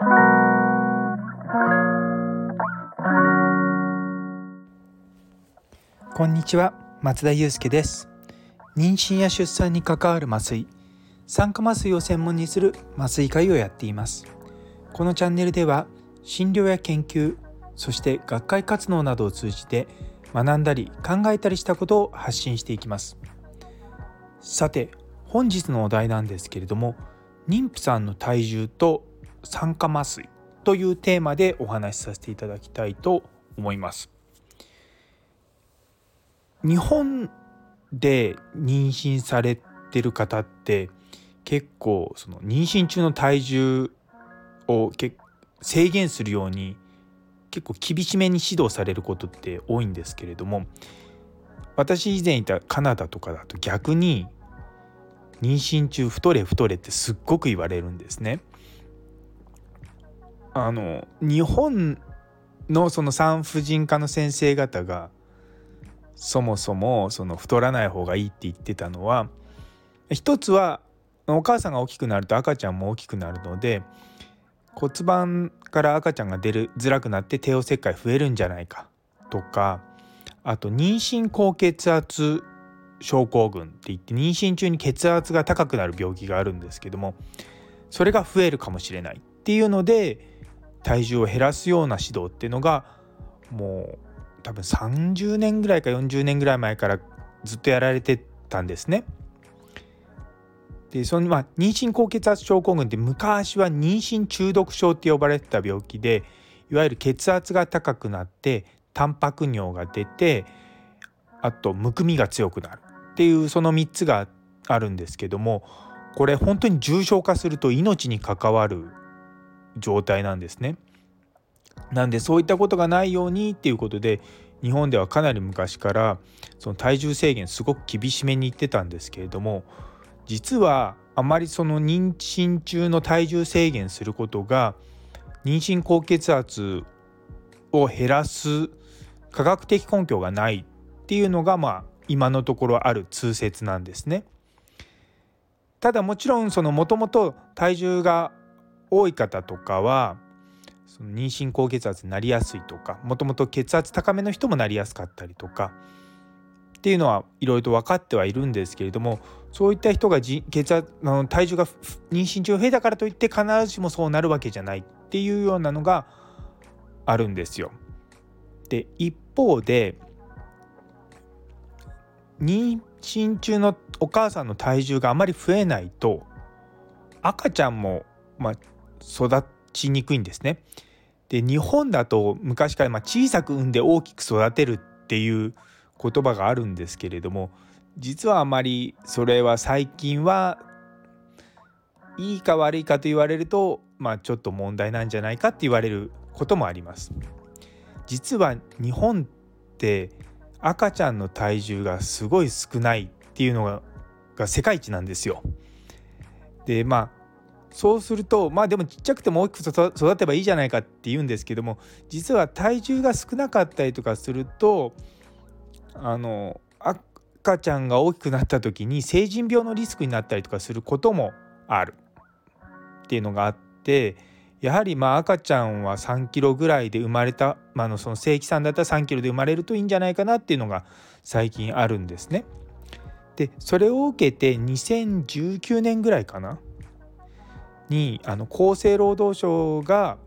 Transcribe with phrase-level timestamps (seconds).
[0.00, 0.04] こ
[6.24, 8.08] んにちは松田祐介です。
[8.76, 10.68] 妊娠や出産に関わる麻酔
[11.26, 14.24] 酸化麻酔を専門にする麻酔会をやっています。
[14.92, 15.88] このチャンネルでは
[16.22, 17.36] 診療や研究
[17.74, 19.88] そして学会活動などを通じて
[20.32, 23.18] 学んだり考えたりしたことを発信していきます。
[24.40, 24.92] さて
[25.24, 26.94] 本日のお題なんですけれども
[27.48, 29.07] 妊婦さんの体重と
[29.48, 30.28] 酸化麻酔
[30.64, 33.22] というテーマでお話しさせていただきたいと
[33.56, 34.10] 思います
[36.62, 37.30] 日本
[37.92, 39.58] で妊娠され
[39.90, 40.90] てる方って
[41.44, 43.90] 結構その妊娠中の体重
[44.66, 44.92] を
[45.62, 46.76] 制限するように
[47.50, 50.66] 結構厳しめに指導されることって多いんですけれども
[51.76, 54.26] 私以前いたカナダとかだと逆に
[55.40, 58.40] 妊娠中太れ太れってすっごく言われるんですね。
[60.66, 61.98] あの日本
[62.68, 65.10] のその産婦人科の先生方が
[66.14, 69.28] そもそもその太らない方がいいって言ってたのは
[70.10, 70.80] 一つは
[71.26, 73.82] お母さんが大きくなると赤ちゃんも大きくなるので
[74.74, 78.88] 骨盤から赤ちゃんが出るづらくなって帝王切開増えるんじゃないか
[79.30, 79.80] とか
[80.42, 82.42] あと妊娠高血圧
[83.00, 87.14] 症候群って言って妊娠中に血圧が高くなる病気があるんですけども
[87.90, 90.37] それが増えるかもしれないっていうので
[90.82, 92.84] 体重を減らすような指導っていうのが
[93.50, 93.98] もう
[94.42, 96.98] 多分30年ぐらいか40年ぐらい前から
[97.44, 99.04] ずっとやられてたんですね。
[100.90, 106.24] でそのまあ妊娠高血圧症候群って昔は妊娠中毒症って呼ばれてた病気で
[106.70, 110.46] いわゆる血圧が高くなってタンパク尿が出て
[111.42, 112.80] あとむくみが強くなる
[113.12, 114.28] っていうその3つが
[114.66, 115.62] あるんですけども
[116.14, 118.86] これ本当に重症化すると命に関わる
[119.80, 120.76] 状態なんですね。
[121.92, 124.20] なんでそういったことがないようにっていうことで
[124.62, 126.18] 日本ではかなり昔から
[126.58, 129.62] その体重制限すごく厳しめに言ってたんですけれども
[130.26, 134.74] 実はあまりその妊娠中の体重制限することが
[135.44, 136.82] 妊娠高血圧
[137.72, 138.68] を減らす
[139.30, 140.64] 科学的根拠がない
[141.02, 144.24] っていうのがまあ今のところある通説なんですね。
[145.80, 148.32] ただもちろんそのもともと体重が
[148.90, 150.16] 多い方とかは
[150.86, 155.72] その妊娠高血圧になりやすいとかもともと血圧高めの人もなりやすかったりとか
[156.78, 159.18] っていうのはいろいろと分かってはいるんですけれども
[159.52, 166.06] そういった人が血圧の体重が妊娠中増えたからといって必ずしもそうなるわけじゃないっていうようなのが
[167.04, 167.72] あるんですよ。
[168.68, 169.96] で一方で
[172.40, 176.22] 妊娠中のお母さんの体重があまり増えないと
[177.22, 178.04] 赤ちゃんも、
[178.38, 178.54] まあ、
[179.02, 180.62] 育ちにくいんですね。
[181.28, 185.54] で日本だと昔からま小さく産んで大きく育てるっていう
[186.00, 187.50] 言葉があるんですけれども
[187.98, 190.58] 実はあまりそれは最近は
[192.16, 197.12] いいか悪いかと言われるとまあちょっと問題なんじゃないかって言われることもあります。
[198.06, 200.10] 実は日本って
[200.60, 203.82] 赤ちゃんの体重がすごい少ないっていうのが
[204.34, 205.42] が世界一なんですよ。
[206.64, 207.17] でまあ
[207.70, 214.92] そうするとまあでもちっちゃくても大きく育てばいいじゃないかって言うんですけども実は体重が少なかったりとかすると
[215.94, 221.32] あの赤ちゃんが大きくなった時に成人病のリスクになったりとかすることも
[221.66, 221.94] ある
[223.04, 224.16] っていうのがあって
[224.60, 230.84] やはりまあ赤ちゃんは3キロぐらいで生まれた、まあ、のその正規さんだったら3キロで生まれるといいんじゃないかなっていうのが
[231.22, 232.44] 最近あるんですね。
[233.36, 236.58] でそれを受けて2019年ぐらいかな
[237.88, 240.18] にあの厚生労働省が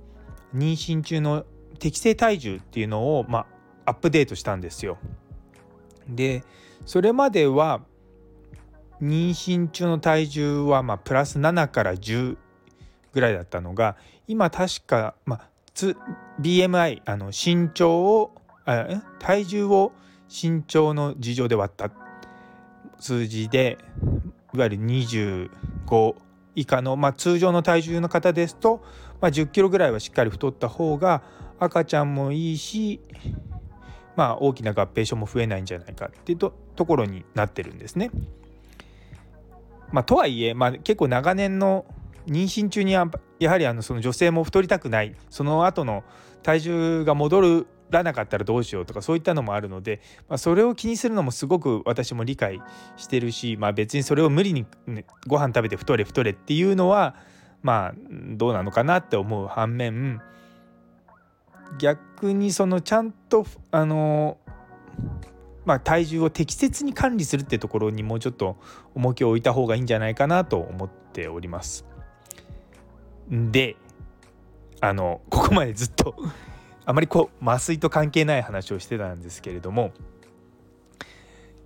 [0.56, 1.46] 妊娠中の
[1.80, 3.48] 適正体重っていうのを、ま
[3.86, 4.98] あ、アップデートしたんですよ。
[6.08, 6.44] で
[6.86, 7.82] それまでは
[9.02, 12.38] 妊娠中の体重はまプラス7から10
[13.14, 13.96] ぐらいだったのが
[14.28, 15.50] 今確か、まあ、
[16.40, 18.32] BMI あの身長を
[18.66, 18.86] あ
[19.20, 19.92] 体重を
[20.30, 21.92] 身長の事情で割った
[23.00, 23.78] 数字で
[24.54, 26.16] いわゆる25
[26.56, 28.84] 以下の、まあ、通常の体重の方ですと、
[29.22, 31.22] まあ、10キロぐらいはしっかり太った方が
[31.60, 33.00] 赤ちゃんもいいし
[34.16, 38.12] まあ、大きな合併症も増えないんじゃないかっていうとところになってるんですね。
[39.92, 41.86] まあ、とはいえ、まあ、結構長年の
[42.28, 43.08] 妊娠中にや
[43.50, 46.04] はりあのその女性も太りたくないその後の
[46.44, 52.62] 体重が戻るらなかったらどうしようとかそういったのもあるので、まあ、それを気にするのもすごく私も理解
[52.98, 57.16] してるし、まあ、別にそれを無理に、ね、ご飯食べて太れ太れっていうのは
[57.62, 60.22] まあどうなのかなって思う反面
[61.80, 64.38] 逆にそのちゃんとあの
[65.64, 68.58] まあ、体重を適切に管理するってところにもうちょっと
[68.96, 71.86] 重きを置いた方がいいんじゃないかなと思っております。
[73.30, 73.76] で
[74.82, 76.16] あのここまでずっと
[76.86, 79.92] あまりこう麻酔と関係ない話をしてたんですけれども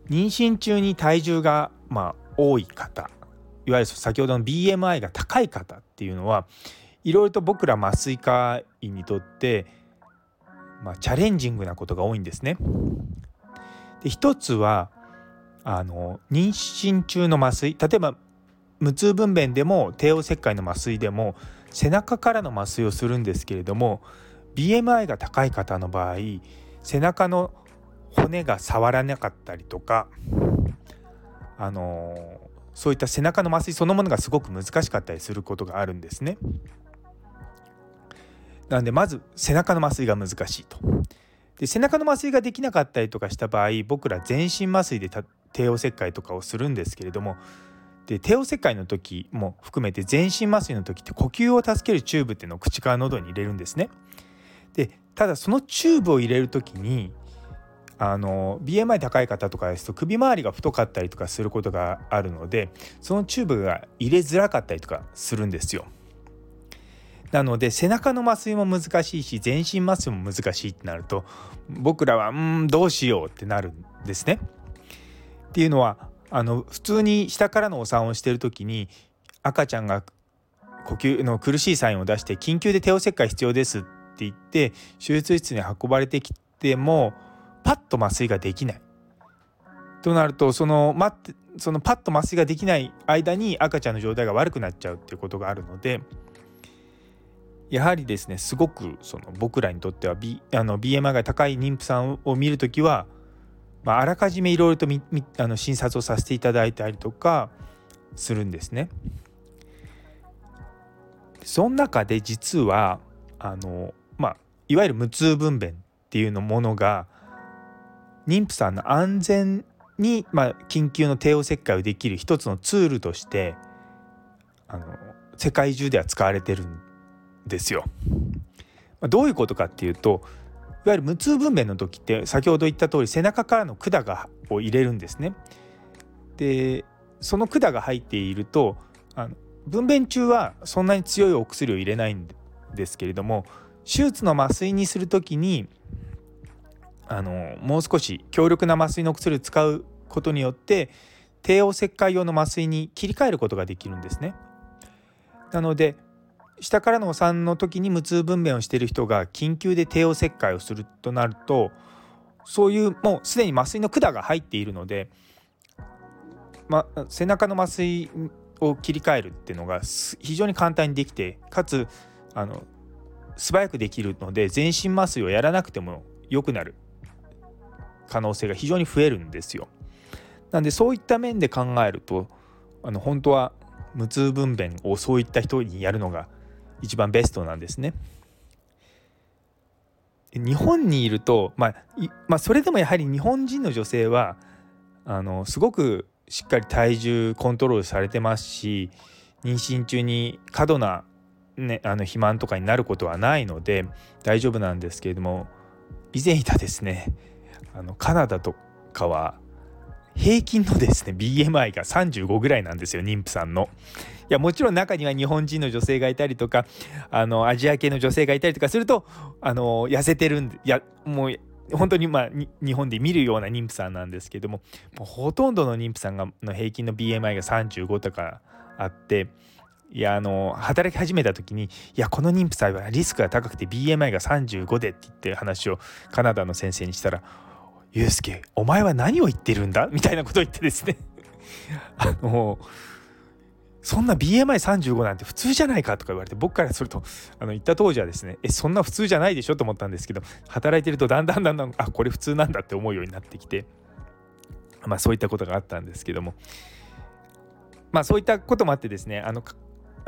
[0.09, 3.09] 妊娠中に体重がまあ多い方
[3.65, 6.45] いわゆる先ほどの BMI が高い方っていうのは
[7.03, 9.65] いろいろと僕ら麻酔科医にとって、
[10.83, 12.57] まあ、チャレンジングなことが多いんですね。
[14.03, 14.89] で一つは
[15.63, 18.15] あの妊娠中の麻酔例えば
[18.79, 21.35] 無痛分娩でも帝王切開の麻酔でも
[21.71, 24.01] 背中からの麻酔をするんですけれども
[24.55, 26.17] BMI が高い方の場合
[26.83, 27.51] 背中の
[28.11, 30.07] 骨が触らなかったりとか
[31.57, 32.39] あの
[32.73, 36.37] そういった背中の麻酔そのものがすごく難しかったりすることがあるんですね。
[38.67, 40.77] なのでまず背中の麻酔が難しいと。
[41.57, 45.09] で背中の麻酔ができなかったりとかした場合僕ら全身麻酔で
[45.53, 47.37] 帝王切開とかをするんですけれども
[48.07, 53.89] で帝王切開の時も含めて全身麻酔の時って呼吸を助けるチューブっていうのを口から喉に入れるんですね。
[54.75, 57.11] でただそのチューブを入れる時に
[57.97, 62.69] あの BMI 高い方とかですと首周りが太かったりとかすることがあるので
[63.01, 65.85] そのチューブが入れづらかったりとかするんですよ。
[67.31, 71.25] なので背中の麻酔も難しいし全身麻酔も難しいってなると
[71.69, 74.39] 僕らはうんどうしようってなるんですね。
[75.49, 75.97] っていうのは
[76.29, 78.89] あの普通に下からのお産をしてる時に
[79.41, 80.03] 赤ちゃんが
[80.85, 87.13] 呼吸の苦しいサインを出して緊急で帝王切開必要ですってって言って手術室に運ばれてきても
[87.63, 88.81] パッと麻酔ができない。
[90.01, 96.01] となるとその待ってそのパッと麻酔ができない間に赤ちゃんの状態が悪くなっちゃうっていうことがあるので
[97.69, 103.07] やはりですねすごくその僕らにとっては、B、あの BMI が高い妊婦さんを見る時は、
[103.83, 105.01] まあ、あらかじめいろいろとみ
[105.39, 107.49] あの診察をさせていただいたりとか
[108.15, 108.89] するんですね。
[111.43, 112.99] その中で実は
[113.39, 113.93] あの、
[114.67, 115.73] いわゆる無痛分娩っ
[116.09, 117.07] ていうのものが
[118.27, 119.65] 妊婦さんの安全
[119.97, 123.55] に、まあ、緊急の帝王切開をできる一つのツールとして
[124.67, 124.85] あの
[125.37, 126.79] 世界中では使われてるん
[127.45, 127.85] ですよ。
[128.99, 130.21] まどういうことかっていうと
[130.85, 135.33] いわゆる無痛分娩の時って先ほど言った通り背中からの管がを入れるんですね。
[136.37, 136.85] で
[137.21, 138.77] その管が入っていると
[139.15, 139.35] あの
[139.67, 142.27] 分娩中はそんなに強いお薬を入れないん
[142.75, 143.45] ですけれども
[143.85, 145.67] 手術の麻酔にする時に
[147.07, 150.89] あのもう少し強力な麻酔の薬を使うことによって
[151.43, 154.33] 帝王切開用の麻酔に切り替えることができるんですね。
[155.51, 155.95] なので
[156.59, 161.71] 下からのお産の時に無痛分娩をしている人が緊急で帝王切開をするとなると
[162.45, 165.09] そういうもうすでに麻酔の管が入っているので、
[166.69, 168.09] ま、背中の麻酔
[168.61, 171.87] を切り替えるっていうのが非常に簡単にできてかつ
[172.33, 172.63] あの
[173.37, 176.75] 素早くできるので全身麻酔をやらなくても良くなる
[178.07, 179.67] 可能性が非常に増えるんですよ。
[180.51, 182.27] なんでそういった面で考えると
[182.83, 183.51] あの本当は
[183.93, 186.27] 無痛分娩をそういった人にやるのが
[186.81, 187.93] 一番ベストなんですね。
[190.33, 191.75] 日本にいると、まあ、
[192.27, 194.35] まあ、それでもやはり日本人の女性は
[195.05, 198.89] あのすごくしっかり体重コントロールされてますし
[199.45, 201.05] 妊娠中に過度な、
[201.57, 203.85] ね、あの肥満とかになることはないので
[204.23, 205.47] 大丈夫なんですけれども
[206.13, 207.13] 以前いたですね
[207.73, 208.55] あのカナダと
[208.93, 209.39] かは
[210.15, 213.69] 平均のですね BMI が35ぐらいなんですよ妊婦さんの。
[214.29, 216.65] いやもちろん中には日本人の女性がいたりとか
[217.11, 219.05] あのアジア系の女性がいたりとかすると
[219.39, 221.39] あの痩せてるんでいやもう
[221.73, 224.61] 本当にまあ日本で見るような妊婦さんなんですけども
[224.97, 228.41] もほとんどの妊婦さんがの平均の BMI が35とか
[228.79, 229.27] あって
[229.91, 235.79] いやあの働き始めた時にいやこの妊婦さんはリスクが高くて BMI が35でって言って話を
[236.11, 237.23] カナダの先生にしたら
[237.93, 240.97] 「ユうスケお前は何を言ってるんだ?」みたいなことを言ってですね。
[241.97, 242.59] あの
[243.81, 245.95] そんな BMI35 なんて普通じゃないか？
[245.95, 247.03] とか言われて僕からすると
[247.39, 249.55] あの言った当時はですねえそんな普通じゃないでしょ？
[249.55, 253.65] と思ったんですけど働いてるとだんだんだんだんあこれ普通なんだって思うようになってきて
[254.87, 256.33] まあそういったことがあったんですけども。
[257.91, 259.41] まあそういったこともあってですねあの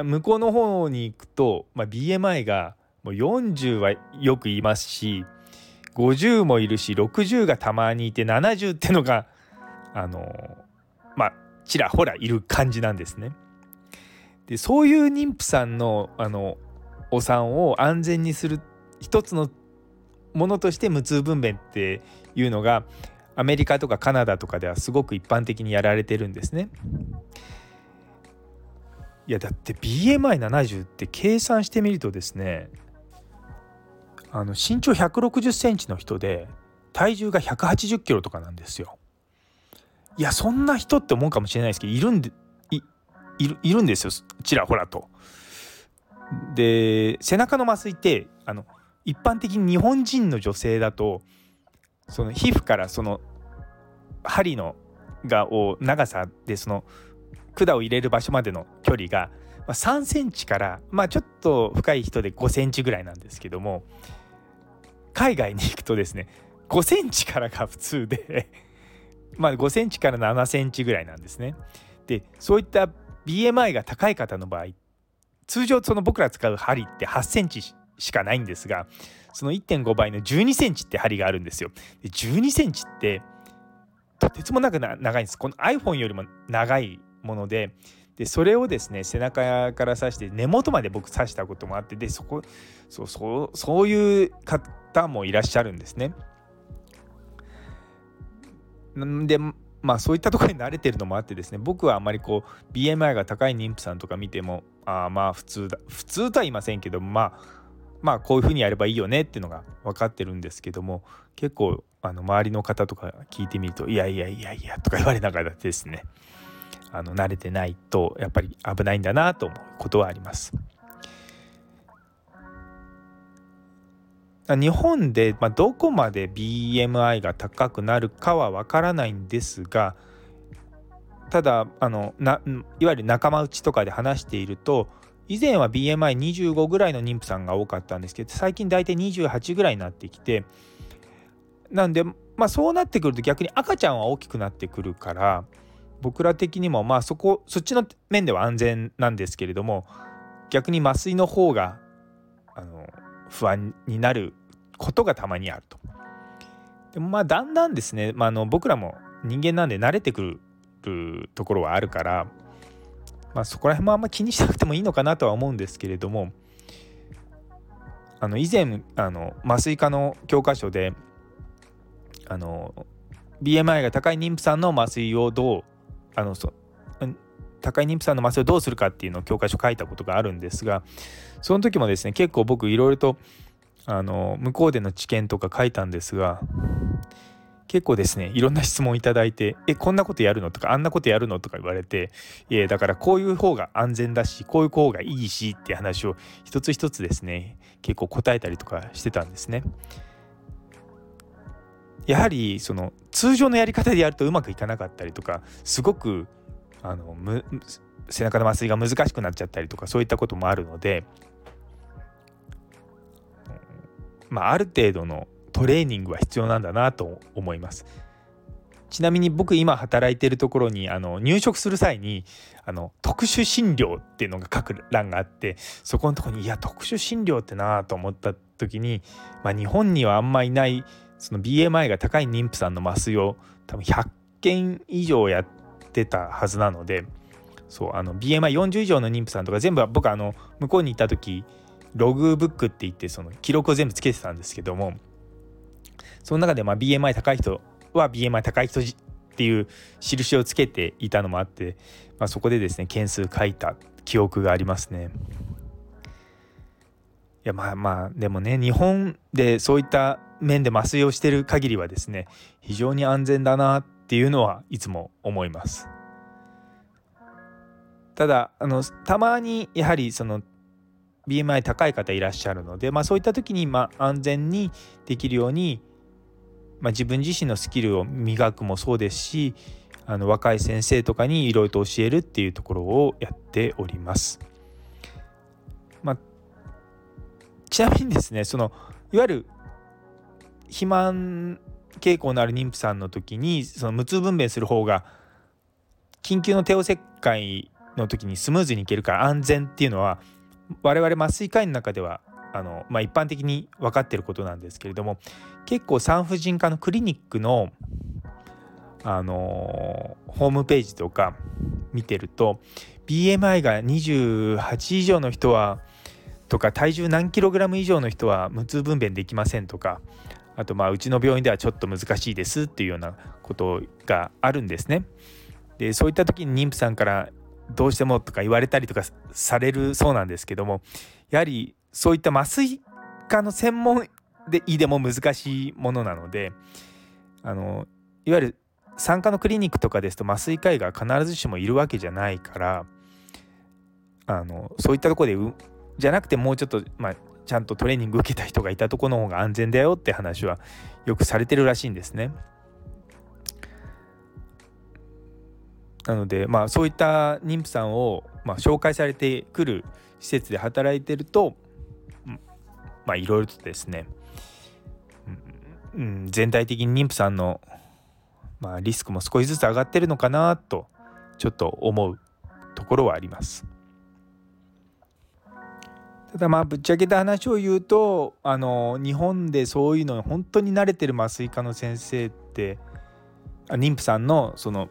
[0.03, 5.25] 向こうの方に行くと、まあ、BMI がもう40はよくいますし
[5.95, 9.25] 50もいるし60がたまにいて70ってのが
[9.93, 10.57] あの
[11.15, 11.33] まあ
[11.65, 13.31] ちらほらいる感じなんですね。
[14.45, 16.57] でそういう妊婦さんのあの
[17.11, 18.59] お産を安全にする
[18.99, 19.49] 一つの
[20.33, 22.01] ものとして無痛分娩って
[22.35, 22.83] いうのが
[23.35, 26.69] アメリカとかカナダとかではすごく一般的にやられてるんですね。
[29.27, 32.69] いやだって BMI70 って計算してみるとですね
[34.31, 36.48] あの身長160センチの人で
[36.93, 38.98] 体重が180キロとかなんですよ。
[40.17, 42.31] いやそんな人って思うかもしれないですけどいるんで
[42.72, 44.12] いるいるんですよ
[44.43, 45.10] ちらほらと。
[46.55, 48.65] で背中の麻酔ってあの
[49.05, 51.22] 一般的に日本人の女性だと
[52.10, 53.22] その皮膚からその
[54.24, 54.75] 針の
[55.25, 56.84] がを長さでその
[57.65, 59.29] 管を入れる場所までの距離が
[59.67, 63.83] 3センチからまあちょっと深い人で5センチぐらいなんですけども
[65.13, 66.27] 海外に行くとですね
[66.69, 68.49] 5センチからが普通で
[69.37, 71.55] まあ5センチから7センチぐらいなんですね。
[72.07, 72.89] でそういった
[73.25, 74.67] BMI が高い方の場合
[75.45, 77.61] 通常その僕ら使う針って8センチ
[77.97, 78.87] しかないんですが
[79.33, 81.71] その1.5倍の12センチって針があるんですよ。
[82.01, 83.21] で12センチって
[84.19, 85.37] とてつもなく長いんです。
[85.37, 87.71] この iPhone よりも長いもので
[88.17, 92.41] でそれをですね背中から刺して根元まで僕刺したこともあってでそこ
[92.89, 96.13] そうそうそういう方もいらっしゃるんですね。
[99.05, 99.38] んで
[99.83, 107.39] まあそういったところに慣れてるのもあってですね僕はあんまりこう BMI が高い妊婦さんとか見てもあまあ普通だ普通とは言いませんけどまあ
[108.01, 111.03] まあこういうふうにやればいいよねっていうのが分かってるんですけども
[111.36, 116.03] 結構あの周りの方とか聞いてみると「いやいやいやいや」とか言われながらですね
[116.91, 120.53] あの慣れてないとやっぱり危ないんだなと思うことはあります。
[124.50, 129.96] 日本で、まあ、どこまで BMI が高くなるかはわからないんですが
[131.29, 132.39] ただあのな
[132.79, 134.88] いわゆる仲間内とかで話していると
[135.27, 140.46] 以前は BMI25 ぐらいの妊婦さんが多かったんですけど最近大体28ぐらいになってきて
[141.70, 145.44] なんでまあそうなってくると逆に赤ちゃんは大きくなってくるから
[146.01, 149.85] 僕ら的にもまあそこそっちの面では安全なんですけれども
[150.49, 151.79] 逆に麻酔の方が
[152.55, 152.87] あの
[153.29, 154.33] 不安になる
[154.77, 155.77] ことがたまにあると。
[156.93, 160.39] でもまあだんだんですね、まあ、あの僕らも人間なんで慣れてく
[160.83, 162.27] るところはあるから
[163.37, 166.31] まあ、そこら辺もあんま気にしなくてもいいのかなとは思うんですけれども
[168.19, 170.93] あの以前あの麻酔科の教科書で
[172.27, 172.73] あの
[173.43, 175.63] BMI が高い妊婦さんの麻酔をどう
[176.17, 176.51] あのそ
[177.62, 180.83] 高い妊婦さんの麻酔をどうするかっていうのを教科書書いたことがあるんですが
[181.41, 183.17] その時もですね結構僕いろいろと
[183.86, 186.39] あの向こうでの知見とか書いたんですが
[187.67, 192.12] 結構ですねいろんな質問いただいて「えこんなことやるの?」とか「あんなことやるの?」とか言われて
[192.50, 199.63] 「いだからこういう方が安全だしこういう方がいいし」って話を一つ一つですね結構答えたりとかしてたんですね。
[202.07, 206.25] やはりその通常のやり方でやるとうまくいかなかったりとかすごく
[206.81, 207.15] あの
[208.09, 211.03] 背中の麻酔が難しくなっちゃったりとかそういったこともあるので、
[214.29, 217.85] まあ、ある程度のトレーニングは必要なんだなと思います。
[218.89, 222.23] ちなみに僕今働いてるところにあの入職する際に
[222.65, 229.01] あの特殊診療っていうのが書く欄があってそこのとこにいや特殊診療ってなと思った時に、
[229.43, 230.85] まあ、日本にはあんまいない
[231.19, 234.09] その BMI が高い妊婦さんの麻酔を多分100
[234.41, 235.45] 件以上やっ
[235.91, 237.05] てたはずなので
[237.69, 241.43] そうあの BMI40 以上の妊婦さんとか全部僕あの向こうに行った時
[241.95, 244.93] ログブックって言ってその記録を全部つけてたんですけども
[246.24, 247.62] その中でま BMI 高い人
[247.93, 248.83] は BMI 高い人っ
[249.36, 249.67] ていう
[250.00, 251.77] 印をつけていたのもあって、
[252.19, 255.09] まあ、そこでですね件数書いた記憶がありますね。
[257.45, 262.27] いやまあまあでもね日本でそういった面で麻酔をしている限りはですね
[262.62, 265.88] 非常に安全だなっていうのはいつも思います。
[268.15, 270.41] ただあのたまにやはりその
[271.27, 274.72] BMI 高い方いらっしゃるので、まあ、そういった時にまあ安全に
[275.06, 275.82] できるように
[276.79, 279.56] まあ、自分自身のスキルを磨くもそうですし
[280.06, 284.39] あの若い先生とかにいろいろと教えるっていうところをやっております。
[286.01, 286.17] まあ、
[287.70, 288.72] ちなみにですねその
[289.12, 289.46] いわゆる
[290.67, 291.59] 肥満
[292.00, 295.03] 傾向のある妊婦さんの時にその無痛分娩する方が
[296.21, 300.19] 緊急の帝王切開の時にスムーズにいけるから安全っていうのは
[300.83, 302.21] 我々麻酔科医の中では
[302.53, 305.17] あの、まあ、一般的に分かってることなんですけれども
[305.65, 307.71] 結構産婦人科のクリニックの、
[309.03, 311.36] あのホームページとか
[311.93, 312.59] 見てると
[313.05, 315.79] BMI が28以上の人は
[316.50, 320.01] とか体重何キログラム以上の人は無痛分娩できませんとか
[320.57, 325.05] あとまあうちの病院ではちょっと難しいですっていうようなことがあるんですね。
[325.77, 327.29] でそういった時に妊婦さんから
[327.69, 330.81] どうしてもとか言われたりとかされるそうなんですけども
[331.29, 332.81] やはりそういった麻酔
[333.29, 334.07] 科の専門
[334.49, 336.51] で医でも難しいものなので
[337.43, 337.85] あの
[338.25, 338.55] いわゆる
[338.97, 342.85] 産科のクリニックとかですと麻酔科医が必ずしもいるわけじゃないから
[344.25, 345.37] あのそういったとこで
[345.97, 347.15] じゃなくてもうちょっと、まあ、
[347.47, 350.59] ちゃんとトレーニング受けた人がいたとこの方が安全だよって話は
[351.05, 352.31] よくされてるらしいんですね。
[356.05, 359.83] なのでまあそういった妊婦さんを、まあ、紹介されてくる
[360.19, 361.55] 施設で働いてると
[362.25, 364.05] まあいろいろとですね、
[365.95, 367.61] うん、全体的に妊婦さんの、
[368.59, 370.87] まあ、リスクも少しずつ上がってるのかなと
[371.37, 372.19] ちょっと思う
[372.75, 373.65] ところはあります。
[376.38, 382.77] ただまあぶっちゃけた話を言うとあの日本でそういうの本当に慣れてる麻酔科の先生って
[383.70, 384.88] 妊婦さんのその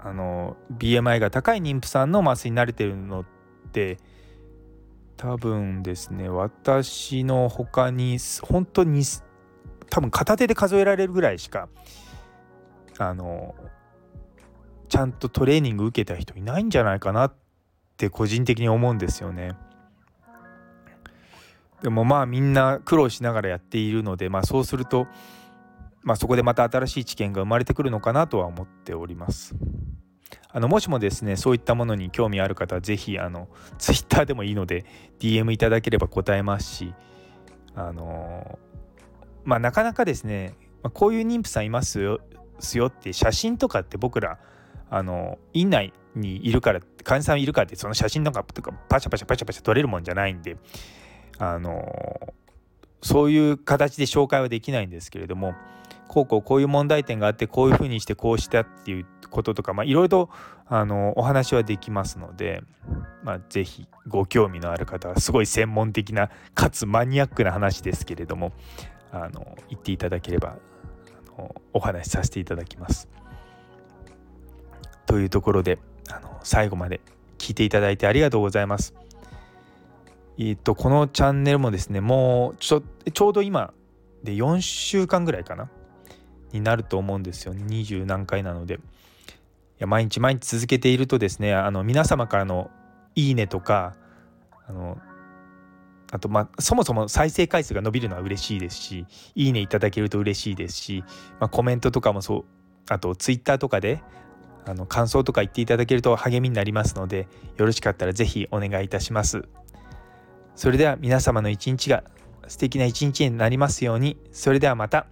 [0.00, 3.24] あの BMI が高い妊婦さんの麻酔に慣れてるのっ
[3.70, 3.98] て
[5.16, 9.04] 多分ですね私の他に本当に
[9.88, 11.68] 多分片手で数えられるぐらいしか
[12.98, 13.54] あの
[14.88, 17.45] ちゃんとトレーニング受けた人いないんじゃないかなって
[17.96, 19.56] って個人的に思うんですよね。
[21.82, 25.06] でもまあみんな苦労しながらやっているので、まあ、そうすると、
[26.02, 29.54] まあ、そこでまた新しい知見が生まれてくるのかなとは思っております。
[30.50, 33.48] あのもしもですねそういったものに興味ある方は是非あの
[33.78, 34.84] Twitter でもいいので
[35.18, 36.94] DM いただければ答えますし
[37.74, 38.58] あの
[39.44, 42.20] まあなかなかですね、まあ、こういう妊婦さんいますよ
[42.86, 44.38] って写真とかって僕ら
[44.90, 50.56] あの院内にいるから患者さんいるかってその写真とかとかパシャパシャパシャパシャ撮れるもんじゃないんで
[51.38, 52.34] あの
[53.00, 55.54] そういう形で紹介はできないんですけれども
[56.08, 60.30] こうこうこういう問題点があってこういうふうにしてこうしたっていうこととかいろいろと
[60.66, 62.64] あのお話はできますので、
[63.22, 68.52] まあ、是非ご興味のある方はすごい専門的なかつマニアックな話ですけれども
[69.12, 70.56] あの言っていただければ
[71.72, 73.08] お話しさせていただきます。
[75.06, 75.78] というところで
[76.10, 77.00] あの最後まで
[77.38, 78.94] 聞いていただいてありがとうございます。
[80.38, 83.72] えっとこのチャンネルもですねもうちょちょうど今
[84.22, 85.70] で4週間ぐらいかな
[86.52, 88.78] になると思うんですよ20何回なのでい
[89.78, 92.70] や毎日毎日続けているとですねあの皆様からの
[93.14, 93.94] 「いいね」とか
[94.68, 94.98] あの
[96.12, 101.04] あとまあそもそも再生回数が伸びるのは嬉しいですし「いいね」いただけると嬉しいですし、
[101.40, 102.44] まあ、コメントとかもそう
[102.88, 104.02] あとツイッターとかで
[104.66, 109.44] あの感想とか言っていただけると励みになりますのでよろしかったら是非お願いいたします。
[110.56, 112.02] それでは皆様の一日が
[112.48, 115.06] 素敵な一日になりますようにそれではまた。